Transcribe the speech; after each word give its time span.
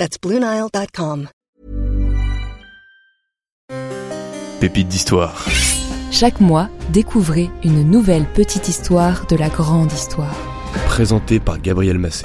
That's 0.00 0.16
BlueNile.com. 0.18 1.28
Pépite 4.58 4.88
d'histoire. 4.88 5.46
Chaque 6.10 6.40
mois, 6.40 6.70
découvrez 6.88 7.50
une 7.64 7.82
nouvelle 7.82 8.24
petite 8.24 8.68
histoire 8.68 9.26
de 9.26 9.36
la 9.36 9.50
grande 9.50 9.92
histoire. 9.92 10.34
Présenté 10.86 11.38
par 11.38 11.60
Gabriel 11.60 11.98
Massé. 11.98 12.24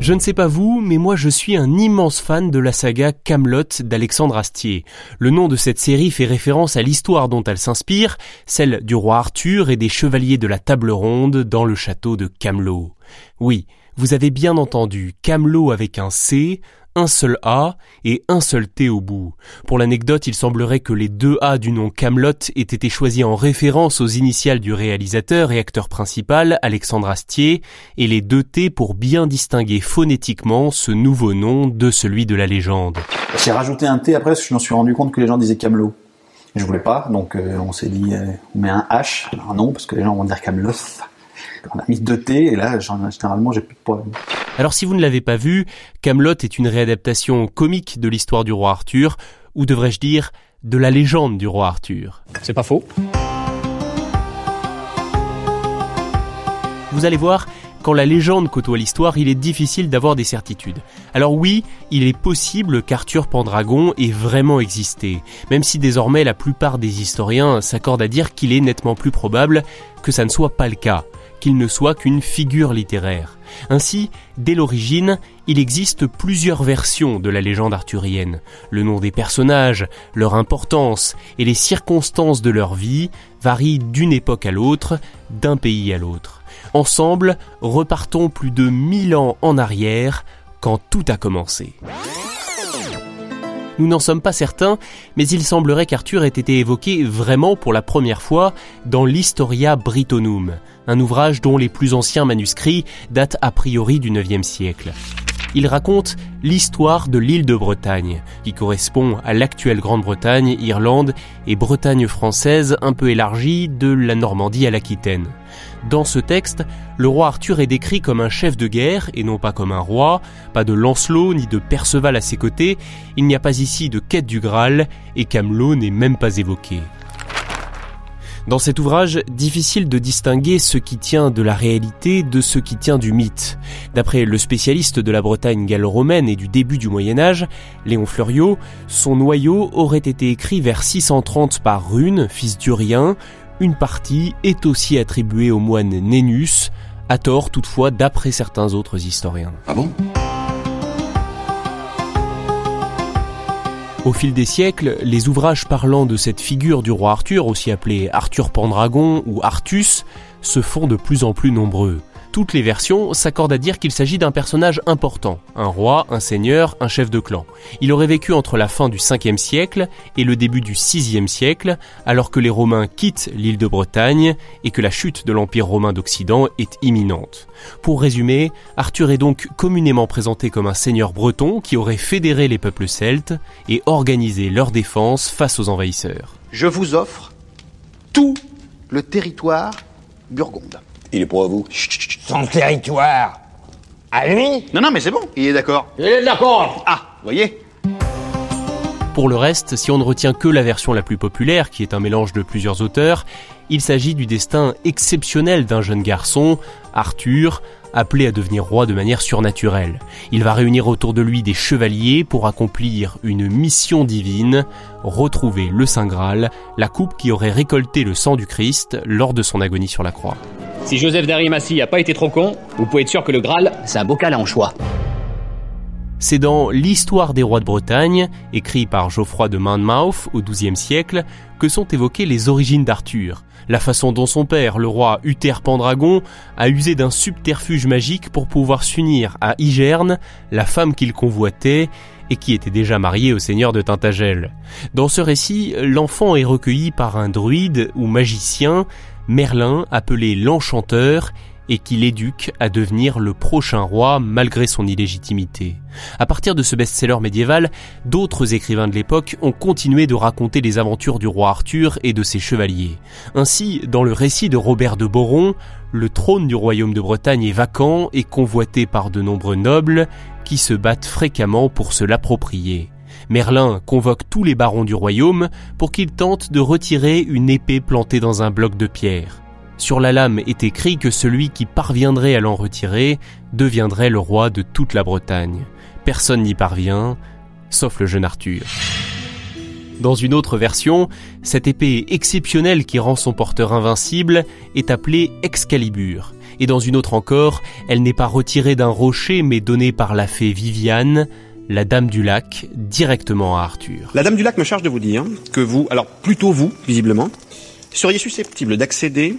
Je 0.00 0.12
ne 0.12 0.20
sais 0.20 0.34
pas 0.34 0.46
vous, 0.46 0.78
mais 0.78 0.98
moi 0.98 1.16
je 1.16 1.30
suis 1.30 1.56
un 1.56 1.78
immense 1.78 2.20
fan 2.20 2.50
de 2.50 2.58
la 2.58 2.72
saga 2.72 3.12
Camelot 3.12 3.80
d'Alexandre 3.80 4.36
Astier. 4.36 4.84
Le 5.18 5.30
nom 5.30 5.48
de 5.48 5.56
cette 5.56 5.78
série 5.78 6.10
fait 6.10 6.26
référence 6.26 6.76
à 6.76 6.82
l'histoire 6.82 7.30
dont 7.30 7.44
elle 7.44 7.56
s'inspire, 7.56 8.18
celle 8.44 8.84
du 8.84 8.94
roi 8.94 9.16
Arthur 9.16 9.70
et 9.70 9.76
des 9.76 9.88
chevaliers 9.88 10.36
de 10.36 10.48
la 10.48 10.58
table 10.58 10.90
ronde 10.90 11.44
dans 11.44 11.64
le 11.64 11.74
château 11.74 12.18
de 12.18 12.26
Camelot. 12.26 12.92
Oui, 13.40 13.66
vous 13.96 14.14
avez 14.14 14.30
bien 14.30 14.56
entendu, 14.56 15.14
Camelot 15.22 15.70
avec 15.70 15.98
un 15.98 16.10
C, 16.10 16.60
un 16.96 17.06
seul 17.06 17.38
A 17.42 17.76
et 18.04 18.22
un 18.28 18.40
seul 18.40 18.68
T 18.68 18.88
au 18.88 19.00
bout. 19.00 19.34
Pour 19.66 19.78
l'anecdote, 19.78 20.26
il 20.26 20.34
semblerait 20.34 20.80
que 20.80 20.92
les 20.92 21.08
deux 21.08 21.38
A 21.40 21.58
du 21.58 21.72
nom 21.72 21.90
Camelot 21.90 22.50
aient 22.54 22.60
été 22.60 22.88
choisis 22.88 23.24
en 23.24 23.34
référence 23.34 24.00
aux 24.00 24.06
initiales 24.06 24.60
du 24.60 24.72
réalisateur 24.72 25.52
et 25.52 25.58
acteur 25.58 25.88
principal, 25.88 26.58
Alexandre 26.62 27.08
Astier, 27.08 27.62
et 27.96 28.06
les 28.06 28.20
deux 28.20 28.44
T 28.44 28.70
pour 28.70 28.94
bien 28.94 29.26
distinguer 29.26 29.80
phonétiquement 29.80 30.70
ce 30.70 30.92
nouveau 30.92 31.34
nom 31.34 31.66
de 31.66 31.90
celui 31.90 32.26
de 32.26 32.34
la 32.34 32.46
légende. 32.46 32.98
J'ai 33.44 33.52
rajouté 33.52 33.86
un 33.86 33.98
T 33.98 34.14
après, 34.14 34.34
je 34.34 34.54
me 34.54 34.58
suis 34.58 34.74
rendu 34.74 34.94
compte 34.94 35.12
que 35.12 35.20
les 35.20 35.26
gens 35.26 35.38
disaient 35.38 35.56
Camelot. 35.56 35.92
Je 36.54 36.64
voulais 36.64 36.78
pas, 36.78 37.08
donc 37.10 37.34
euh, 37.34 37.58
on 37.58 37.72
s'est 37.72 37.88
dit, 37.88 38.14
euh, 38.14 38.26
on 38.54 38.60
met 38.60 38.70
un 38.70 38.86
H, 38.88 39.26
un 39.50 39.54
nom, 39.54 39.72
parce 39.72 39.86
que 39.86 39.96
les 39.96 40.04
gens 40.04 40.14
vont 40.14 40.24
dire 40.24 40.40
Camelot. 40.40 40.70
On 41.72 41.78
a 41.78 41.84
mis 41.88 42.00
deux 42.00 42.20
T, 42.20 42.46
et 42.46 42.56
là, 42.56 42.78
généralement, 42.78 43.52
j'ai 43.52 43.60
plus 43.60 43.74
de 43.74 43.80
problème. 43.80 44.10
Alors 44.58 44.72
si 44.72 44.84
vous 44.84 44.94
ne 44.94 45.00
l'avez 45.00 45.20
pas 45.20 45.36
vu, 45.36 45.66
Camelot 46.02 46.32
est 46.32 46.58
une 46.58 46.68
réadaptation 46.68 47.46
comique 47.46 47.98
de 47.98 48.08
l'histoire 48.08 48.44
du 48.44 48.52
roi 48.52 48.70
Arthur, 48.70 49.16
ou 49.54 49.66
devrais-je 49.66 49.98
dire 49.98 50.30
de 50.62 50.78
la 50.78 50.90
légende 50.90 51.38
du 51.38 51.46
roi 51.46 51.68
Arthur. 51.68 52.22
C'est 52.42 52.54
pas 52.54 52.62
faux. 52.62 52.84
Vous 56.92 57.04
allez 57.04 57.16
voir, 57.16 57.46
quand 57.82 57.92
la 57.92 58.06
légende 58.06 58.48
côtoie 58.48 58.78
l'histoire, 58.78 59.18
il 59.18 59.28
est 59.28 59.34
difficile 59.34 59.90
d'avoir 59.90 60.14
des 60.14 60.24
certitudes. 60.24 60.78
Alors 61.12 61.34
oui, 61.34 61.64
il 61.90 62.06
est 62.06 62.16
possible 62.16 62.82
qu'Arthur 62.82 63.26
Pendragon 63.26 63.92
ait 63.98 64.12
vraiment 64.12 64.60
existé, 64.60 65.20
même 65.50 65.64
si 65.64 65.78
désormais 65.78 66.24
la 66.24 66.34
plupart 66.34 66.78
des 66.78 67.02
historiens 67.02 67.60
s'accordent 67.60 68.02
à 68.02 68.08
dire 68.08 68.34
qu'il 68.34 68.52
est 68.52 68.60
nettement 68.60 68.94
plus 68.94 69.10
probable 69.10 69.64
que 70.02 70.12
ça 70.12 70.24
ne 70.24 70.30
soit 70.30 70.56
pas 70.56 70.68
le 70.68 70.76
cas 70.76 71.04
qu'il 71.44 71.58
ne 71.58 71.68
soit 71.68 71.94
qu'une 71.94 72.22
figure 72.22 72.72
littéraire. 72.72 73.36
Ainsi, 73.68 74.08
dès 74.38 74.54
l'origine, 74.54 75.18
il 75.46 75.58
existe 75.58 76.06
plusieurs 76.06 76.62
versions 76.62 77.20
de 77.20 77.28
la 77.28 77.42
légende 77.42 77.74
arthurienne. 77.74 78.40
Le 78.70 78.82
nom 78.82 78.98
des 78.98 79.10
personnages, 79.10 79.86
leur 80.14 80.36
importance 80.36 81.16
et 81.38 81.44
les 81.44 81.52
circonstances 81.52 82.40
de 82.40 82.48
leur 82.48 82.74
vie 82.74 83.10
varient 83.42 83.78
d'une 83.78 84.14
époque 84.14 84.46
à 84.46 84.52
l'autre, 84.52 84.98
d'un 85.28 85.58
pays 85.58 85.92
à 85.92 85.98
l'autre. 85.98 86.40
Ensemble, 86.72 87.36
repartons 87.60 88.30
plus 88.30 88.50
de 88.50 88.70
mille 88.70 89.14
ans 89.14 89.36
en 89.42 89.58
arrière, 89.58 90.24
quand 90.62 90.80
tout 90.88 91.04
a 91.08 91.18
commencé. 91.18 91.74
Nous 93.78 93.88
n'en 93.88 93.98
sommes 93.98 94.20
pas 94.20 94.32
certains, 94.32 94.78
mais 95.16 95.26
il 95.26 95.42
semblerait 95.42 95.86
qu'Arthur 95.86 96.24
ait 96.24 96.28
été 96.28 96.60
évoqué 96.60 97.02
vraiment 97.02 97.56
pour 97.56 97.72
la 97.72 97.82
première 97.82 98.22
fois 98.22 98.52
dans 98.86 99.04
l'Historia 99.04 99.74
Britonum, 99.74 100.54
un 100.86 101.00
ouvrage 101.00 101.40
dont 101.40 101.58
les 101.58 101.68
plus 101.68 101.92
anciens 101.92 102.24
manuscrits 102.24 102.84
datent 103.10 103.36
a 103.42 103.50
priori 103.50 103.98
du 103.98 104.10
IXe 104.10 104.46
siècle. 104.46 104.92
Il 105.56 105.68
raconte 105.68 106.16
l'histoire 106.42 107.06
de 107.06 107.18
l'île 107.18 107.46
de 107.46 107.54
Bretagne, 107.54 108.22
qui 108.42 108.52
correspond 108.52 109.18
à 109.24 109.34
l'actuelle 109.34 109.78
Grande-Bretagne, 109.78 110.56
Irlande 110.60 111.14
et 111.46 111.54
Bretagne 111.54 112.08
française 112.08 112.76
un 112.82 112.92
peu 112.92 113.10
élargie 113.10 113.68
de 113.68 113.92
la 113.92 114.16
Normandie 114.16 114.66
à 114.66 114.72
l'Aquitaine. 114.72 115.26
Dans 115.88 116.04
ce 116.04 116.18
texte, 116.18 116.64
le 116.96 117.06
roi 117.06 117.28
Arthur 117.28 117.60
est 117.60 117.68
décrit 117.68 118.00
comme 118.00 118.20
un 118.20 118.28
chef 118.28 118.56
de 118.56 118.66
guerre 118.66 119.10
et 119.14 119.22
non 119.22 119.38
pas 119.38 119.52
comme 119.52 119.70
un 119.70 119.78
roi, 119.78 120.20
pas 120.52 120.64
de 120.64 120.72
Lancelot 120.72 121.34
ni 121.34 121.46
de 121.46 121.58
Perceval 121.58 122.16
à 122.16 122.20
ses 122.20 122.36
côtés, 122.36 122.76
il 123.16 123.24
n'y 123.24 123.36
a 123.36 123.40
pas 123.40 123.60
ici 123.60 123.88
de 123.88 124.00
quête 124.00 124.26
du 124.26 124.40
Graal 124.40 124.88
et 125.14 125.24
Camelot 125.24 125.76
n'est 125.76 125.90
même 125.90 126.16
pas 126.16 126.36
évoqué. 126.38 126.80
Dans 128.46 128.58
cet 128.58 128.78
ouvrage, 128.78 129.20
difficile 129.30 129.88
de 129.88 129.98
distinguer 129.98 130.58
ce 130.58 130.76
qui 130.76 130.98
tient 130.98 131.30
de 131.30 131.40
la 131.40 131.54
réalité 131.54 132.22
de 132.22 132.42
ce 132.42 132.58
qui 132.58 132.76
tient 132.76 132.98
du 132.98 133.12
mythe. 133.12 133.58
D'après 133.94 134.26
le 134.26 134.36
spécialiste 134.36 135.00
de 135.00 135.10
la 135.10 135.22
Bretagne 135.22 135.64
gallo-romaine 135.64 136.28
et 136.28 136.36
du 136.36 136.48
début 136.48 136.76
du 136.76 136.90
Moyen 136.90 137.18
Âge, 137.18 137.46
Léon 137.86 138.04
Fleuriot, 138.04 138.58
son 138.86 139.16
noyau 139.16 139.70
aurait 139.72 139.96
été 139.98 140.28
écrit 140.28 140.60
vers 140.60 140.82
630 140.82 141.60
par 141.60 141.90
Rune, 141.90 142.28
fils 142.28 142.58
d'Urien. 142.58 143.16
Une 143.60 143.76
partie 143.76 144.34
est 144.44 144.66
aussi 144.66 144.98
attribuée 144.98 145.50
au 145.50 145.58
moine 145.58 145.88
Nénus, 145.88 146.70
à 147.08 147.16
tort 147.16 147.48
toutefois 147.48 147.90
d'après 147.90 148.30
certains 148.30 148.74
autres 148.74 149.06
historiens. 149.06 149.54
Ah 149.66 149.74
bon? 149.74 149.88
Au 154.04 154.12
fil 154.12 154.34
des 154.34 154.44
siècles, 154.44 154.98
les 155.02 155.28
ouvrages 155.28 155.64
parlant 155.64 156.04
de 156.04 156.18
cette 156.18 156.38
figure 156.38 156.82
du 156.82 156.90
roi 156.90 157.12
Arthur, 157.12 157.46
aussi 157.46 157.70
appelé 157.70 158.10
Arthur 158.12 158.50
Pendragon 158.50 159.22
ou 159.24 159.40
Artus, 159.42 160.04
se 160.42 160.60
font 160.60 160.86
de 160.86 160.96
plus 160.96 161.24
en 161.24 161.32
plus 161.32 161.50
nombreux 161.50 162.02
toutes 162.34 162.52
les 162.52 162.62
versions 162.62 163.14
s'accordent 163.14 163.52
à 163.52 163.58
dire 163.58 163.78
qu'il 163.78 163.92
s'agit 163.92 164.18
d'un 164.18 164.32
personnage 164.32 164.80
important, 164.86 165.38
un 165.54 165.68
roi, 165.68 166.04
un 166.10 166.18
seigneur, 166.18 166.76
un 166.80 166.88
chef 166.88 167.08
de 167.08 167.20
clan. 167.20 167.46
Il 167.80 167.92
aurait 167.92 168.08
vécu 168.08 168.32
entre 168.32 168.56
la 168.56 168.66
fin 168.66 168.88
du 168.88 168.96
5e 168.96 169.36
siècle 169.36 169.86
et 170.16 170.24
le 170.24 170.34
début 170.34 170.60
du 170.60 170.72
6e 170.72 171.28
siècle, 171.28 171.78
alors 172.06 172.32
que 172.32 172.40
les 172.40 172.50
Romains 172.50 172.88
quittent 172.88 173.30
l'île 173.36 173.56
de 173.56 173.68
Bretagne 173.68 174.34
et 174.64 174.72
que 174.72 174.82
la 174.82 174.90
chute 174.90 175.28
de 175.28 175.32
l'Empire 175.32 175.68
romain 175.68 175.92
d'Occident 175.92 176.48
est 176.58 176.76
imminente. 176.82 177.46
Pour 177.82 178.02
résumer, 178.02 178.50
Arthur 178.76 179.12
est 179.12 179.16
donc 179.16 179.46
communément 179.56 180.08
présenté 180.08 180.50
comme 180.50 180.66
un 180.66 180.74
seigneur 180.74 181.12
breton 181.12 181.60
qui 181.60 181.76
aurait 181.76 181.96
fédéré 181.96 182.48
les 182.48 182.58
peuples 182.58 182.88
celtes 182.88 183.34
et 183.68 183.80
organisé 183.86 184.50
leur 184.50 184.72
défense 184.72 185.28
face 185.28 185.60
aux 185.60 185.68
envahisseurs. 185.68 186.34
Je 186.50 186.66
vous 186.66 186.96
offre 186.96 187.30
tout 188.12 188.34
le 188.88 189.04
territoire 189.04 189.76
burgonde. 190.32 190.80
Il 191.14 191.22
est 191.22 191.26
pour 191.26 191.48
vous. 191.48 191.64
Son 192.26 192.44
territoire. 192.44 193.38
À 194.10 194.26
lui 194.26 194.66
Non, 194.74 194.80
non, 194.80 194.90
mais 194.92 194.98
c'est 194.98 195.12
bon, 195.12 195.20
il 195.36 195.46
est 195.46 195.52
d'accord. 195.52 195.86
Il 195.96 196.06
est 196.06 196.24
d'accord. 196.24 196.82
Ah, 196.86 197.02
voyez 197.22 197.60
Pour 199.14 199.28
le 199.28 199.36
reste, 199.36 199.76
si 199.76 199.92
on 199.92 199.98
ne 199.98 200.02
retient 200.02 200.32
que 200.32 200.48
la 200.48 200.64
version 200.64 200.92
la 200.92 201.02
plus 201.02 201.16
populaire, 201.16 201.70
qui 201.70 201.84
est 201.84 201.94
un 201.94 202.00
mélange 202.00 202.32
de 202.32 202.42
plusieurs 202.42 202.80
auteurs, 202.80 203.26
il 203.70 203.80
s'agit 203.80 204.16
du 204.16 204.26
destin 204.26 204.74
exceptionnel 204.84 205.66
d'un 205.66 205.82
jeune 205.82 206.02
garçon, 206.02 206.58
Arthur, 206.92 207.62
appelé 207.92 208.26
à 208.26 208.32
devenir 208.32 208.64
roi 208.64 208.86
de 208.86 208.92
manière 208.92 209.20
surnaturelle. 209.20 210.00
Il 210.32 210.42
va 210.42 210.52
réunir 210.52 210.88
autour 210.88 211.14
de 211.14 211.22
lui 211.22 211.44
des 211.44 211.54
chevaliers 211.54 212.24
pour 212.24 212.48
accomplir 212.48 213.18
une 213.22 213.48
mission 213.48 214.02
divine, 214.02 214.66
retrouver 215.04 215.70
le 215.72 215.86
Saint 215.86 216.06
Graal, 216.06 216.50
la 216.76 216.88
coupe 216.88 217.16
qui 217.16 217.30
aurait 217.30 217.52
récolté 217.52 218.02
le 218.02 218.14
sang 218.14 218.34
du 218.34 218.48
Christ 218.48 218.98
lors 219.04 219.32
de 219.32 219.42
son 219.42 219.60
agonie 219.60 219.86
sur 219.86 220.02
la 220.02 220.10
croix. 220.10 220.36
Si 220.84 220.98
Joseph 220.98 221.26
d'Arimathie 221.26 221.80
a 221.80 221.86
pas 221.86 221.98
été 221.98 222.12
trop 222.12 222.28
con, 222.28 222.56
vous 222.76 222.84
pouvez 222.84 223.02
être 223.02 223.08
sûr 223.08 223.24
que 223.24 223.32
le 223.32 223.40
Graal, 223.40 223.72
c'est 223.86 223.98
un 223.98 224.04
bocal 224.04 224.34
à 224.34 224.38
anchois. 224.38 224.74
C'est 226.18 226.38
dans 226.38 226.68
L'histoire 226.70 227.32
des 227.32 227.42
rois 227.42 227.60
de 227.60 227.64
Bretagne, 227.64 228.28
écrit 228.52 228.84
par 228.84 229.08
Geoffroy 229.08 229.48
de 229.48 229.56
Monmouth 229.56 230.28
au 230.34 230.42
XIIe 230.42 230.76
siècle, 230.76 231.24
que 231.58 231.68
sont 231.70 231.86
évoquées 231.88 232.26
les 232.26 232.50
origines 232.50 232.84
d'Arthur, 232.84 233.44
la 233.68 233.80
façon 233.80 234.12
dont 234.12 234.26
son 234.26 234.44
père, 234.44 234.78
le 234.78 234.86
roi 234.86 235.20
Uther 235.24 235.54
Pendragon, 235.62 236.22
a 236.58 236.68
usé 236.68 236.94
d'un 236.94 237.10
subterfuge 237.10 237.86
magique 237.86 238.28
pour 238.28 238.46
pouvoir 238.46 238.84
s'unir 238.84 239.38
à 239.40 239.54
Igerne, 239.58 240.18
la 240.52 240.66
femme 240.66 240.94
qu'il 240.94 241.14
convoitait 241.14 241.88
et 242.30 242.36
qui 242.36 242.54
était 242.54 242.70
déjà 242.70 242.98
mariée 242.98 243.32
au 243.32 243.38
seigneur 243.38 243.72
de 243.72 243.82
Tintagel. 243.82 244.52
Dans 244.94 245.08
ce 245.08 245.20
récit, 245.20 245.74
l'enfant 245.82 246.36
est 246.36 246.44
recueilli 246.44 246.90
par 246.90 247.16
un 247.16 247.28
druide 247.28 247.90
ou 247.94 248.06
magicien, 248.06 248.86
Merlin 249.28 249.86
appelé 249.90 250.34
l'Enchanteur, 250.34 251.32
et 251.68 251.78
qui 251.78 251.96
l'éduque 251.96 252.52
à 252.60 252.68
devenir 252.68 253.18
le 253.18 253.32
prochain 253.32 253.80
roi 253.80 254.20
malgré 254.20 254.66
son 254.66 254.86
illégitimité. 254.86 255.76
À 256.18 256.26
partir 256.26 256.54
de 256.54 256.62
ce 256.62 256.76
best-seller 256.76 257.20
médiéval, 257.20 257.70
d'autres 258.04 258.54
écrivains 258.54 258.88
de 258.88 258.94
l'époque 258.94 259.36
ont 259.40 259.52
continué 259.52 260.06
de 260.06 260.14
raconter 260.14 260.60
les 260.60 260.78
aventures 260.78 261.18
du 261.18 261.26
roi 261.26 261.48
Arthur 261.50 261.98
et 262.02 262.12
de 262.12 262.22
ses 262.22 262.38
chevaliers. 262.38 262.98
Ainsi, 263.34 263.80
dans 263.88 264.04
le 264.04 264.12
récit 264.12 264.48
de 264.48 264.56
Robert 264.56 264.96
de 264.96 265.06
Boron, 265.06 265.54
le 265.92 266.08
trône 266.08 266.48
du 266.48 266.54
royaume 266.54 266.94
de 266.94 267.00
Bretagne 267.00 267.44
est 267.44 267.52
vacant 267.52 268.10
et 268.12 268.24
convoité 268.24 268.86
par 268.86 269.10
de 269.10 269.22
nombreux 269.22 269.56
nobles 269.56 270.08
qui 270.44 270.58
se 270.58 270.74
battent 270.74 271.06
fréquemment 271.06 271.68
pour 271.68 271.92
se 271.92 272.04
l'approprier. 272.04 272.90
Merlin 273.28 273.80
convoque 273.86 274.28
tous 274.28 274.44
les 274.44 274.54
barons 274.54 274.84
du 274.84 274.94
royaume 274.94 275.48
pour 275.78 275.92
qu'ils 275.92 276.12
tentent 276.12 276.52
de 276.52 276.60
retirer 276.60 277.20
une 277.20 277.50
épée 277.50 277.80
plantée 277.80 278.20
dans 278.20 278.42
un 278.42 278.50
bloc 278.50 278.76
de 278.76 278.86
pierre. 278.86 279.42
Sur 279.76 280.00
la 280.00 280.12
lame 280.12 280.38
est 280.38 280.62
écrit 280.62 280.98
que 280.98 281.10
celui 281.10 281.50
qui 281.50 281.66
parviendrait 281.66 282.36
à 282.36 282.40
l'en 282.40 282.54
retirer 282.54 283.18
deviendrait 283.52 284.10
le 284.10 284.18
roi 284.18 284.50
de 284.50 284.62
toute 284.62 284.94
la 284.94 285.02
Bretagne. 285.02 285.64
Personne 286.04 286.42
n'y 286.42 286.54
parvient, 286.54 287.16
sauf 287.70 287.98
le 288.00 288.06
jeune 288.06 288.24
Arthur. 288.24 288.62
Dans 290.00 290.14
une 290.14 290.34
autre 290.34 290.58
version, 290.58 291.08
cette 291.42 291.66
épée 291.66 292.04
exceptionnelle 292.08 292.84
qui 292.84 292.98
rend 292.98 293.16
son 293.16 293.32
porteur 293.32 293.72
invincible 293.72 294.44
est 294.74 294.90
appelée 294.90 295.30
Excalibur. 295.42 296.34
Et 296.60 296.66
dans 296.66 296.80
une 296.80 296.96
autre 296.96 297.14
encore, 297.14 297.62
elle 297.88 298.02
n'est 298.02 298.12
pas 298.12 298.26
retirée 298.26 298.76
d'un 298.76 298.88
rocher 298.88 299.42
mais 299.42 299.60
donnée 299.60 299.92
par 299.92 300.14
la 300.14 300.26
fée 300.26 300.52
Viviane, 300.52 301.26
la 301.68 301.84
Dame 301.84 302.08
du 302.08 302.22
Lac, 302.22 302.66
directement 302.74 303.58
à 303.58 303.62
Arthur. 303.62 304.10
La 304.14 304.22
Dame 304.22 304.36
du 304.36 304.42
Lac 304.42 304.58
me 304.58 304.64
charge 304.64 304.82
de 304.82 304.88
vous 304.88 305.00
dire 305.00 305.24
que 305.52 305.60
vous, 305.60 305.86
alors 305.90 306.06
plutôt 306.06 306.52
vous, 306.52 306.72
visiblement, 306.86 307.30
seriez 307.92 308.18
susceptible 308.18 308.76
d'accéder 308.76 309.36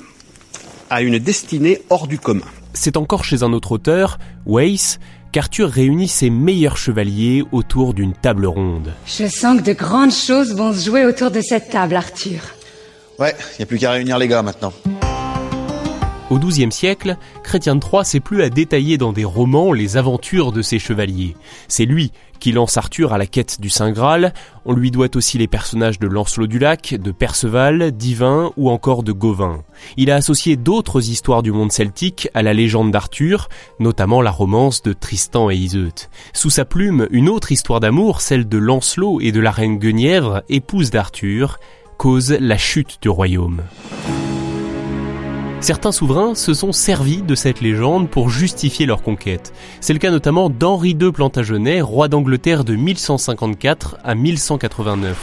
à 0.90 1.02
une 1.02 1.20
destinée 1.20 1.82
hors 1.90 2.08
du 2.08 2.20
commun. 2.20 2.46
C'est 2.74 2.98
encore 2.98 3.24
chez 3.24 3.44
un 3.44 3.54
autre 3.54 3.74
auteur, 3.74 4.18
Weiss, 4.46 5.00
qu'Arthur 5.32 5.70
réunit 5.70 6.08
ses 6.08 6.30
meilleurs 6.30 6.78
chevaliers 6.78 7.44
autour 7.52 7.94
d'une 7.94 8.14
table 8.14 8.46
ronde. 8.46 8.94
Je 9.06 9.28
sens 9.28 9.60
que 9.60 9.66
de 9.66 9.74
grandes 9.74 10.14
choses 10.14 10.56
vont 10.56 10.74
se 10.74 10.86
jouer 10.86 11.06
autour 11.06 11.32
de 11.32 11.42
cette 11.42 11.70
table, 11.70 11.96
Arthur. 11.96 12.40
Ouais, 13.20 13.36
y 13.60 13.64
a 13.64 13.66
plus 13.66 13.78
qu'à 13.78 13.92
réunir 13.92 14.18
les 14.18 14.28
gars 14.28 14.42
maintenant. 14.42 14.74
Au 16.36 16.38
XIIe 16.38 16.70
siècle, 16.70 17.16
Chrétien 17.44 17.80
Troyes 17.80 18.04
s'est 18.04 18.20
plus 18.20 18.44
à 18.44 18.50
détailler 18.50 18.98
dans 18.98 19.14
des 19.14 19.24
romans 19.24 19.72
les 19.72 19.96
aventures 19.96 20.52
de 20.52 20.62
ses 20.62 20.80
chevaliers. 20.80 21.34
C'est 21.70 21.86
lui 21.86 22.12
qui 22.42 22.52
lance 22.52 22.76
Arthur 22.76 23.14
à 23.14 23.18
la 23.18 23.26
quête 23.26 23.62
du 23.62 23.70
Saint 23.70 23.94
Graal. 23.94 24.34
On 24.66 24.74
lui 24.74 24.92
doit 24.92 25.16
aussi 25.16 25.38
les 25.38 25.48
personnages 25.48 25.98
de 25.98 26.08
Lancelot 26.08 26.48
du 26.48 26.60
Lac, 26.60 26.94
de 26.94 27.12
Perceval, 27.12 27.94
d'Ivin 27.94 28.52
ou 28.58 28.70
encore 28.70 29.04
de 29.04 29.14
Gauvin. 29.14 29.64
Il 29.96 30.12
a 30.12 30.16
associé 30.16 30.58
d'autres 30.58 31.10
histoires 31.10 31.42
du 31.42 31.54
monde 31.54 31.72
celtique 31.72 32.28
à 32.34 32.44
la 32.44 32.54
légende 32.54 32.92
d'Arthur, 32.92 33.48
notamment 33.80 34.22
la 34.22 34.32
romance 34.32 34.84
de 34.84 34.92
Tristan 34.92 35.50
et 35.50 35.56
Iseut. 35.56 36.10
Sous 36.34 36.50
sa 36.50 36.66
plume, 36.66 37.08
une 37.12 37.30
autre 37.30 37.54
histoire 37.54 37.80
d'amour, 37.80 38.20
celle 38.20 38.50
de 38.50 38.58
Lancelot 38.58 39.22
et 39.22 39.32
de 39.32 39.40
la 39.40 39.52
reine 39.52 39.78
Guenièvre, 39.78 40.44
épouse 40.50 40.90
d'Arthur, 40.90 41.60
cause 41.98 42.32
la 42.42 42.58
chute 42.58 42.98
du 43.02 43.08
royaume. 43.08 43.62
Certains 45.66 45.92
souverains 45.92 46.36
se 46.36 46.54
sont 46.54 46.72
servis 46.72 47.24
de 47.24 47.34
cette 47.34 47.60
légende 47.60 48.08
pour 48.08 48.30
justifier 48.30 48.86
leur 48.86 49.02
conquête. 49.02 49.52
C'est 49.82 49.94
le 49.94 50.00
cas 50.00 50.12
notamment 50.12 50.52
d'Henri 50.52 50.92
II 50.92 51.12
Plantagenet, 51.12 51.82
roi 51.82 52.08
d'Angleterre 52.08 52.64
de 52.64 52.76
1154 52.76 53.98
à 54.04 54.14
1189. 54.14 55.18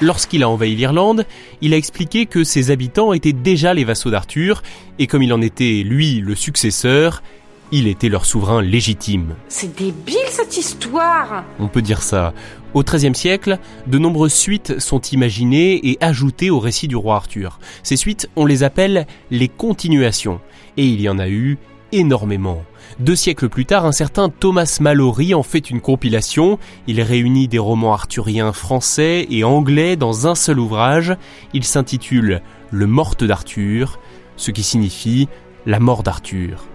Lorsqu'il 0.00 0.44
a 0.44 0.48
envahi 0.48 0.76
l'Irlande, 0.76 1.26
il 1.60 1.74
a 1.74 1.76
expliqué 1.76 2.24
que 2.24 2.42
ses 2.42 2.70
habitants 2.70 3.12
étaient 3.12 3.34
déjà 3.34 3.74
les 3.74 3.84
vassaux 3.84 4.10
d'Arthur, 4.10 4.62
et 4.98 5.06
comme 5.06 5.22
il 5.22 5.34
en 5.34 5.42
était, 5.42 5.82
lui, 5.84 6.20
le 6.20 6.34
successeur, 6.34 7.22
il 7.72 7.86
était 7.86 8.08
leur 8.08 8.24
souverain 8.24 8.62
légitime. 8.62 9.34
C'est 9.48 9.76
débile 9.76 10.16
cette 10.28 10.56
histoire 10.56 11.44
On 11.58 11.68
peut 11.68 11.82
dire 11.82 12.02
ça. 12.02 12.32
Au 12.74 12.82
XIIIe 12.82 13.14
siècle, 13.14 13.58
de 13.86 13.98
nombreuses 13.98 14.32
suites 14.32 14.78
sont 14.78 15.00
imaginées 15.00 15.88
et 15.88 15.98
ajoutées 16.00 16.50
au 16.50 16.60
récit 16.60 16.88
du 16.88 16.96
roi 16.96 17.16
Arthur. 17.16 17.58
Ces 17.82 17.96
suites, 17.96 18.28
on 18.36 18.46
les 18.46 18.62
appelle 18.62 19.06
les 19.30 19.48
continuations. 19.48 20.40
Et 20.76 20.86
il 20.86 21.00
y 21.00 21.08
en 21.08 21.18
a 21.18 21.28
eu 21.28 21.58
énormément. 21.92 22.62
Deux 22.98 23.16
siècles 23.16 23.48
plus 23.48 23.66
tard, 23.66 23.86
un 23.86 23.92
certain 23.92 24.28
Thomas 24.28 24.78
Mallory 24.80 25.34
en 25.34 25.42
fait 25.42 25.70
une 25.70 25.80
compilation. 25.80 26.58
Il 26.86 27.00
réunit 27.02 27.48
des 27.48 27.58
romans 27.58 27.92
arthuriens 27.92 28.52
français 28.52 29.26
et 29.30 29.44
anglais 29.44 29.96
dans 29.96 30.26
un 30.26 30.34
seul 30.34 30.58
ouvrage. 30.58 31.16
Il 31.54 31.64
s'intitule 31.64 32.42
Le 32.70 32.86
Morte 32.86 33.24
d'Arthur, 33.24 33.98
ce 34.36 34.50
qui 34.50 34.62
signifie 34.62 35.28
la 35.66 35.80
mort 35.80 36.02
d'Arthur. 36.02 36.69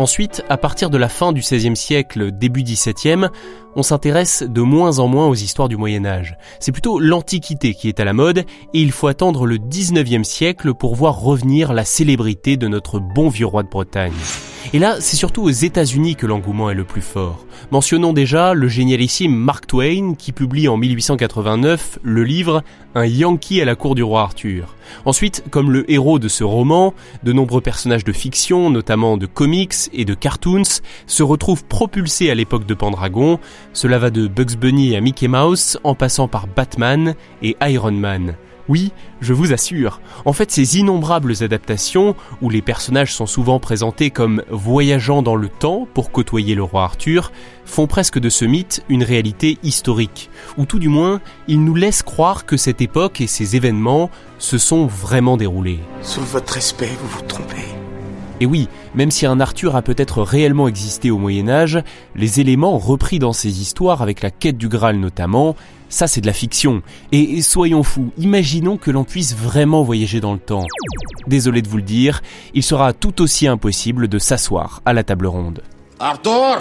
Ensuite, 0.00 0.42
à 0.48 0.56
partir 0.56 0.88
de 0.88 0.96
la 0.96 1.10
fin 1.10 1.30
du 1.30 1.42
XVIe 1.42 1.76
siècle, 1.76 2.32
début 2.32 2.62
XVIIe, 2.62 3.28
on 3.76 3.82
s'intéresse 3.82 4.42
de 4.42 4.62
moins 4.62 4.98
en 4.98 5.08
moins 5.08 5.26
aux 5.26 5.34
histoires 5.34 5.68
du 5.68 5.76
Moyen 5.76 6.06
Âge. 6.06 6.38
C'est 6.58 6.72
plutôt 6.72 6.98
l'Antiquité 6.98 7.74
qui 7.74 7.88
est 7.88 8.00
à 8.00 8.06
la 8.06 8.14
mode, 8.14 8.38
et 8.38 8.80
il 8.80 8.92
faut 8.92 9.08
attendre 9.08 9.44
le 9.44 9.58
XIXe 9.58 10.26
siècle 10.26 10.72
pour 10.72 10.94
voir 10.94 11.20
revenir 11.20 11.74
la 11.74 11.84
célébrité 11.84 12.56
de 12.56 12.66
notre 12.66 12.98
bon 12.98 13.28
vieux 13.28 13.44
roi 13.44 13.62
de 13.62 13.68
Bretagne. 13.68 14.14
Et 14.72 14.78
là, 14.78 14.96
c'est 15.00 15.16
surtout 15.16 15.42
aux 15.42 15.50
États-Unis 15.50 16.16
que 16.16 16.26
l'engouement 16.26 16.70
est 16.70 16.74
le 16.74 16.84
plus 16.84 17.00
fort. 17.00 17.44
Mentionnons 17.70 18.12
déjà 18.12 18.54
le 18.54 18.68
génialissime 18.68 19.34
Mark 19.34 19.66
Twain 19.66 20.14
qui 20.14 20.32
publie 20.32 20.68
en 20.68 20.76
1889 20.76 21.98
le 22.02 22.24
livre 22.24 22.62
Un 22.94 23.06
Yankee 23.06 23.60
à 23.60 23.64
la 23.64 23.74
cour 23.74 23.94
du 23.94 24.02
roi 24.02 24.22
Arthur. 24.22 24.76
Ensuite, 25.04 25.44
comme 25.50 25.70
le 25.70 25.90
héros 25.90 26.18
de 26.18 26.28
ce 26.28 26.44
roman, 26.44 26.94
de 27.22 27.32
nombreux 27.32 27.60
personnages 27.60 28.04
de 28.04 28.12
fiction, 28.12 28.70
notamment 28.70 29.16
de 29.16 29.26
comics 29.26 29.90
et 29.92 30.04
de 30.04 30.14
cartoons, 30.14 30.80
se 31.06 31.22
retrouvent 31.22 31.64
propulsés 31.64 32.30
à 32.30 32.34
l'époque 32.34 32.66
de 32.66 32.74
Pendragon. 32.74 33.40
Cela 33.72 33.98
va 33.98 34.10
de 34.10 34.28
Bugs 34.28 34.56
Bunny 34.58 34.94
à 34.96 35.00
Mickey 35.00 35.28
Mouse 35.28 35.78
en 35.84 35.94
passant 35.94 36.28
par 36.28 36.46
Batman 36.46 37.14
et 37.42 37.56
Iron 37.62 37.92
Man. 37.92 38.36
Oui, 38.68 38.92
je 39.20 39.32
vous 39.32 39.52
assure. 39.52 40.00
En 40.24 40.32
fait, 40.32 40.50
ces 40.50 40.78
innombrables 40.78 41.34
adaptations, 41.42 42.14
où 42.42 42.50
les 42.50 42.62
personnages 42.62 43.14
sont 43.14 43.26
souvent 43.26 43.60
présentés 43.60 44.10
comme 44.10 44.42
voyageant 44.50 45.22
dans 45.22 45.36
le 45.36 45.48
temps 45.48 45.86
pour 45.92 46.10
côtoyer 46.10 46.54
le 46.54 46.62
roi 46.62 46.84
Arthur, 46.84 47.32
font 47.64 47.86
presque 47.86 48.18
de 48.18 48.28
ce 48.28 48.44
mythe 48.44 48.84
une 48.88 49.04
réalité 49.04 49.58
historique, 49.62 50.30
ou 50.56 50.66
tout 50.66 50.78
du 50.78 50.88
moins, 50.88 51.20
ils 51.48 51.64
nous 51.64 51.74
laissent 51.74 52.02
croire 52.02 52.46
que 52.46 52.56
cette 52.56 52.80
époque 52.80 53.20
et 53.20 53.26
ces 53.26 53.56
événements 53.56 54.10
se 54.38 54.58
sont 54.58 54.86
vraiment 54.86 55.36
déroulés. 55.36 55.80
Sous 56.02 56.22
votre 56.22 56.54
respect, 56.54 56.90
vous 57.00 57.08
vous 57.08 57.22
trompez. 57.22 57.79
Et 58.40 58.46
oui, 58.46 58.68
même 58.94 59.10
si 59.10 59.26
un 59.26 59.38
Arthur 59.38 59.76
a 59.76 59.82
peut-être 59.82 60.22
réellement 60.22 60.66
existé 60.66 61.10
au 61.10 61.18
Moyen 61.18 61.48
Âge, 61.48 61.78
les 62.16 62.40
éléments 62.40 62.78
repris 62.78 63.18
dans 63.18 63.34
ces 63.34 63.60
histoires, 63.60 64.00
avec 64.00 64.22
la 64.22 64.30
quête 64.30 64.56
du 64.56 64.68
Graal 64.68 64.96
notamment, 64.96 65.56
ça 65.90 66.06
c'est 66.06 66.22
de 66.22 66.26
la 66.26 66.32
fiction. 66.32 66.82
Et 67.12 67.42
soyons 67.42 67.82
fous, 67.82 68.12
imaginons 68.16 68.78
que 68.78 68.90
l'on 68.90 69.04
puisse 69.04 69.36
vraiment 69.36 69.82
voyager 69.82 70.20
dans 70.20 70.32
le 70.32 70.38
temps. 70.38 70.64
Désolé 71.26 71.60
de 71.60 71.68
vous 71.68 71.76
le 71.76 71.82
dire, 71.82 72.22
il 72.54 72.62
sera 72.62 72.94
tout 72.94 73.20
aussi 73.20 73.46
impossible 73.46 74.08
de 74.08 74.18
s'asseoir 74.18 74.80
à 74.86 74.94
la 74.94 75.04
table 75.04 75.26
ronde. 75.26 75.62
Arthur 75.98 76.60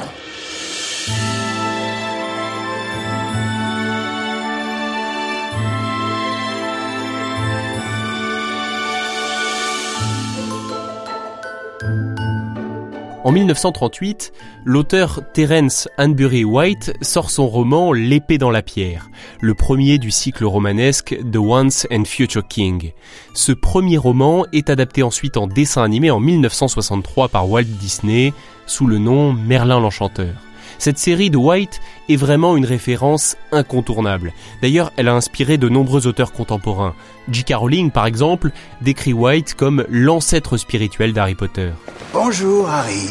En 13.26 13.34
1938, 13.34 14.32
l'auteur 14.64 15.20
Terence 15.34 15.90
Hanbury 15.98 16.46
White 16.46 16.94
sort 17.02 17.30
son 17.30 17.50
roman 17.50 17.92
L'épée 17.92 18.38
dans 18.38 18.50
la 18.50 18.62
pierre, 18.62 19.10
le 19.42 19.54
premier 19.54 19.98
du 19.98 20.10
cycle 20.10 20.46
romanesque 20.46 21.18
The 21.30 21.36
Once 21.36 21.86
and 21.92 22.06
Future 22.06 22.48
King. 22.48 22.94
Ce 23.34 23.52
premier 23.52 23.98
roman 23.98 24.46
est 24.54 24.70
adapté 24.70 25.04
ensuite 25.04 25.36
en 25.36 25.48
dessin 25.48 25.84
animé 25.84 26.12
en 26.12 26.22
1963 26.22 27.28
par 27.28 27.50
Walt 27.50 27.64
Disney 27.64 28.32
sous 28.66 28.88
le 28.88 29.00
nom 29.00 29.34
Merlin 29.34 29.82
l'Enchanteur. 29.82 30.49
Cette 30.80 30.98
série 30.98 31.30
de 31.30 31.36
White 31.38 31.82
est 32.08 32.16
vraiment 32.16 32.56
une 32.56 32.66
référence 32.66 33.36
incontournable. 33.52 34.32
D'ailleurs, 34.62 34.94
elle 34.96 35.10
a 35.10 35.14
inspiré 35.14 35.58
de 35.58 35.68
nombreux 35.68 36.08
auteurs 36.08 36.32
contemporains. 36.32 36.96
J.K. 37.30 37.54
Rowling, 37.56 37.92
par 37.92 38.06
exemple, 38.06 38.52
décrit 38.82 39.12
White 39.12 39.56
comme 39.56 39.86
l'ancêtre 39.90 40.56
spirituel 40.56 41.12
d'Harry 41.12 41.36
Potter. 41.36 41.72
Bonjour, 42.14 42.70
Harry. 42.70 43.10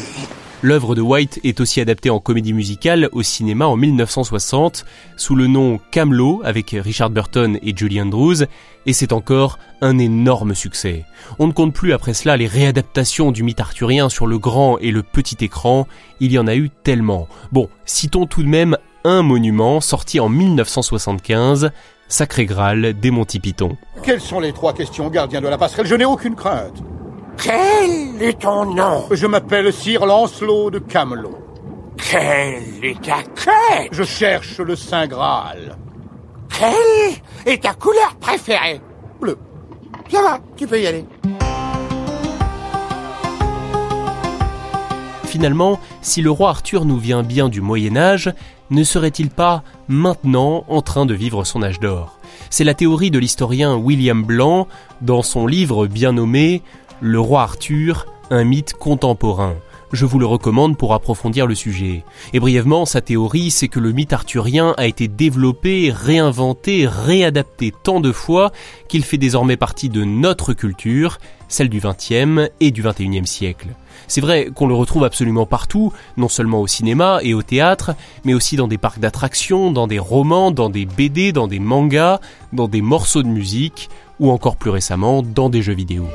L'œuvre 0.61 0.93
de 0.93 1.01
White 1.01 1.39
est 1.45 1.61
aussi 1.61 1.79
adaptée 1.79 2.09
en 2.09 2.19
comédie 2.19 2.51
musicale 2.51 3.07
au 3.13 3.23
cinéma 3.23 3.65
en 3.65 3.77
1960 3.77 4.85
sous 5.15 5.33
le 5.33 5.47
nom 5.47 5.79
Camelot 5.91 6.41
avec 6.43 6.75
Richard 6.77 7.11
Burton 7.11 7.57
et 7.63 7.73
Julie 7.73 8.01
Andrews 8.01 8.43
et 8.85 8.91
c'est 8.91 9.13
encore 9.13 9.57
un 9.79 9.97
énorme 9.97 10.53
succès. 10.53 11.05
On 11.39 11.47
ne 11.47 11.53
compte 11.53 11.73
plus 11.73 11.93
après 11.93 12.13
cela 12.13 12.35
les 12.35 12.47
réadaptations 12.47 13.31
du 13.31 13.41
mythe 13.41 13.61
arthurien 13.61 14.09
sur 14.09 14.27
le 14.27 14.37
grand 14.37 14.77
et 14.79 14.91
le 14.91 15.01
petit 15.01 15.37
écran, 15.39 15.87
il 16.19 16.33
y 16.33 16.37
en 16.37 16.47
a 16.47 16.55
eu 16.55 16.69
tellement. 16.69 17.29
Bon, 17.53 17.69
citons 17.85 18.25
tout 18.25 18.43
de 18.43 18.49
même 18.49 18.75
un 19.05 19.21
monument 19.21 19.79
sorti 19.79 20.19
en 20.19 20.27
1975, 20.27 21.71
Sacré 22.09 22.45
Graal 22.45 22.99
des 22.99 23.11
Monty 23.11 23.39
Python. 23.39 23.77
Quelles 24.03 24.19
sont 24.19 24.41
les 24.41 24.51
trois 24.51 24.73
questions, 24.73 25.07
gardien 25.09 25.39
de 25.39 25.47
la 25.47 25.57
passerelle? 25.57 25.85
Je 25.85 25.95
n'ai 25.95 26.05
aucune 26.05 26.35
crainte. 26.35 26.83
Quel 27.41 28.21
est 28.21 28.39
ton 28.41 28.65
nom? 28.73 29.05
Je 29.11 29.25
m'appelle 29.25 29.71
Sir 29.71 30.05
Lancelot 30.05 30.71
de 30.71 30.79
Camelot. 30.79 31.37
Quelle 31.95 32.83
est 32.83 33.01
ta 33.01 33.21
quête 33.23 33.89
Je 33.91 34.03
cherche 34.03 34.59
le 34.59 34.75
Saint 34.75 35.07
Graal. 35.07 35.77
Quelle 36.49 37.15
est 37.45 37.63
ta 37.63 37.73
couleur 37.73 38.15
préférée? 38.19 38.81
Bleu. 39.21 39.37
Ça 40.11 40.21
va, 40.21 40.39
tu 40.57 40.67
peux 40.67 40.81
y 40.81 40.87
aller. 40.87 41.05
Finalement, 45.23 45.79
si 46.01 46.21
le 46.21 46.31
roi 46.31 46.49
Arthur 46.49 46.83
nous 46.83 46.97
vient 46.97 47.23
bien 47.23 47.47
du 47.47 47.61
Moyen 47.61 47.95
Âge, 47.95 48.33
ne 48.69 48.83
serait-il 48.83 49.29
pas 49.29 49.63
maintenant 49.87 50.65
en 50.67 50.81
train 50.81 51.05
de 51.05 51.13
vivre 51.13 51.45
son 51.45 51.63
âge 51.63 51.79
d'or? 51.79 52.17
C'est 52.49 52.63
la 52.63 52.73
théorie 52.73 53.11
de 53.11 53.19
l'historien 53.19 53.75
William 53.75 54.23
Blanc 54.23 54.67
dans 55.01 55.21
son 55.21 55.47
livre 55.47 55.87
bien 55.87 56.13
nommé 56.13 56.63
Le 57.01 57.19
roi 57.19 57.43
Arthur, 57.43 58.07
un 58.29 58.43
mythe 58.43 58.73
contemporain. 58.73 59.55
Je 59.93 60.05
vous 60.05 60.19
le 60.19 60.25
recommande 60.25 60.77
pour 60.77 60.93
approfondir 60.93 61.47
le 61.47 61.55
sujet. 61.55 62.03
Et 62.33 62.41
brièvement, 62.41 62.85
sa 62.85 62.99
théorie, 62.99 63.51
c'est 63.51 63.69
que 63.69 63.79
le 63.79 63.93
mythe 63.93 64.11
arthurien 64.11 64.75
a 64.77 64.85
été 64.85 65.07
développé, 65.07 65.93
réinventé, 65.95 66.87
réadapté 66.87 67.73
tant 67.83 68.01
de 68.01 68.11
fois 68.11 68.51
qu'il 68.89 69.05
fait 69.05 69.17
désormais 69.17 69.55
partie 69.55 69.87
de 69.87 70.03
notre 70.03 70.53
culture, 70.53 71.19
celle 71.47 71.69
du 71.69 71.79
XXe 71.79 72.49
et 72.59 72.71
du 72.71 72.83
XXIe 72.83 73.25
siècle. 73.25 73.69
C'est 74.07 74.21
vrai 74.21 74.49
qu'on 74.53 74.67
le 74.67 74.75
retrouve 74.75 75.05
absolument 75.05 75.45
partout, 75.45 75.93
non 76.17 76.27
seulement 76.27 76.61
au 76.61 76.67
cinéma 76.67 77.19
et 77.23 77.33
au 77.33 77.43
théâtre, 77.43 77.95
mais 78.25 78.33
aussi 78.33 78.57
dans 78.57 78.67
des 78.67 78.77
parcs 78.77 78.99
d'attractions, 78.99 79.71
dans 79.71 79.87
des 79.87 79.99
romans, 79.99 80.51
dans 80.51 80.69
des 80.69 80.85
BD, 80.85 81.31
dans 81.31 81.47
des 81.47 81.59
mangas, 81.59 82.19
dans 82.51 82.67
des 82.67 82.81
morceaux 82.81 83.23
de 83.23 83.27
musique, 83.27 83.89
ou 84.19 84.31
encore 84.31 84.55
plus 84.55 84.69
récemment 84.69 85.21
dans 85.21 85.49
des 85.49 85.61
jeux 85.61 85.73
vidéo. 85.73 86.07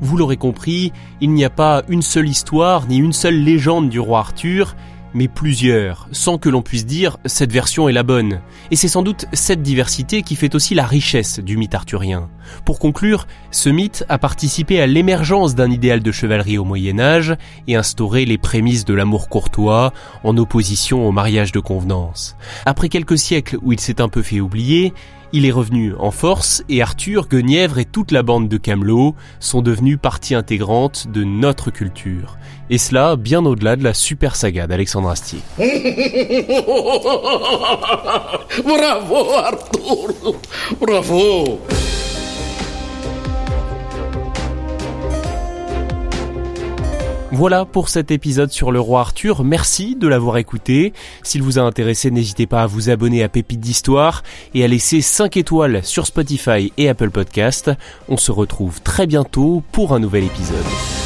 Vous 0.00 0.16
l'aurez 0.16 0.36
compris, 0.36 0.92
il 1.20 1.32
n'y 1.32 1.44
a 1.44 1.50
pas 1.50 1.82
une 1.88 2.02
seule 2.02 2.28
histoire 2.28 2.86
ni 2.86 2.98
une 2.98 3.14
seule 3.14 3.42
légende 3.42 3.88
du 3.88 3.98
roi 3.98 4.18
Arthur, 4.18 4.76
mais 5.14 5.28
plusieurs, 5.28 6.08
sans 6.12 6.38
que 6.38 6.48
l'on 6.48 6.62
puisse 6.62 6.86
dire 6.86 7.18
cette 7.24 7.52
version 7.52 7.88
est 7.88 7.92
la 7.92 8.02
bonne. 8.02 8.40
Et 8.70 8.76
c'est 8.76 8.88
sans 8.88 9.02
doute 9.02 9.26
cette 9.32 9.62
diversité 9.62 10.22
qui 10.22 10.36
fait 10.36 10.54
aussi 10.54 10.74
la 10.74 10.84
richesse 10.84 11.40
du 11.40 11.56
mythe 11.56 11.74
arthurien. 11.74 12.28
Pour 12.64 12.78
conclure, 12.78 13.26
ce 13.50 13.68
mythe 13.68 14.04
a 14.08 14.18
participé 14.18 14.80
à 14.80 14.86
l'émergence 14.86 15.54
d'un 15.54 15.70
idéal 15.70 16.00
de 16.00 16.12
chevalerie 16.12 16.58
au 16.58 16.64
Moyen 16.64 16.98
Âge 16.98 17.34
et 17.66 17.76
instauré 17.76 18.24
les 18.24 18.38
prémices 18.38 18.84
de 18.84 18.94
l'amour 18.94 19.28
courtois 19.28 19.92
en 20.24 20.36
opposition 20.36 21.06
au 21.06 21.12
mariage 21.12 21.52
de 21.52 21.60
convenance. 21.60 22.36
Après 22.64 22.88
quelques 22.88 23.18
siècles 23.18 23.58
où 23.62 23.72
il 23.72 23.80
s'est 23.80 24.00
un 24.00 24.08
peu 24.08 24.22
fait 24.22 24.40
oublier, 24.40 24.92
il 25.32 25.44
est 25.46 25.50
revenu 25.50 25.94
en 25.98 26.10
force 26.10 26.62
et 26.68 26.82
Arthur, 26.82 27.28
Guenièvre 27.28 27.78
et 27.78 27.84
toute 27.84 28.10
la 28.12 28.22
bande 28.22 28.48
de 28.48 28.56
Camelot 28.56 29.14
sont 29.40 29.62
devenus 29.62 29.98
partie 30.00 30.34
intégrante 30.34 31.08
de 31.08 31.24
notre 31.24 31.70
culture. 31.70 32.36
Et 32.70 32.78
cela 32.78 33.16
bien 33.16 33.44
au-delà 33.44 33.76
de 33.76 33.84
la 33.84 33.94
super 33.94 34.36
saga 34.36 34.66
d'Alexandre 34.66 35.08
Astier. 35.10 35.40
Bravo 38.64 39.32
Arthur 39.32 40.34
Bravo 40.80 41.60
Voilà 47.36 47.66
pour 47.66 47.90
cet 47.90 48.10
épisode 48.10 48.50
sur 48.50 48.72
le 48.72 48.80
roi 48.80 49.00
Arthur. 49.00 49.44
Merci 49.44 49.94
de 49.94 50.08
l'avoir 50.08 50.38
écouté. 50.38 50.94
S'il 51.22 51.42
vous 51.42 51.58
a 51.58 51.62
intéressé, 51.62 52.10
n'hésitez 52.10 52.46
pas 52.46 52.62
à 52.62 52.66
vous 52.66 52.88
abonner 52.88 53.22
à 53.22 53.28
Pépite 53.28 53.60
d'Histoire 53.60 54.22
et 54.54 54.64
à 54.64 54.68
laisser 54.68 55.02
5 55.02 55.36
étoiles 55.36 55.84
sur 55.84 56.06
Spotify 56.06 56.72
et 56.78 56.88
Apple 56.88 57.10
Podcast. 57.10 57.70
On 58.08 58.16
se 58.16 58.32
retrouve 58.32 58.80
très 58.80 59.06
bientôt 59.06 59.62
pour 59.70 59.92
un 59.92 59.98
nouvel 59.98 60.24
épisode. 60.24 61.05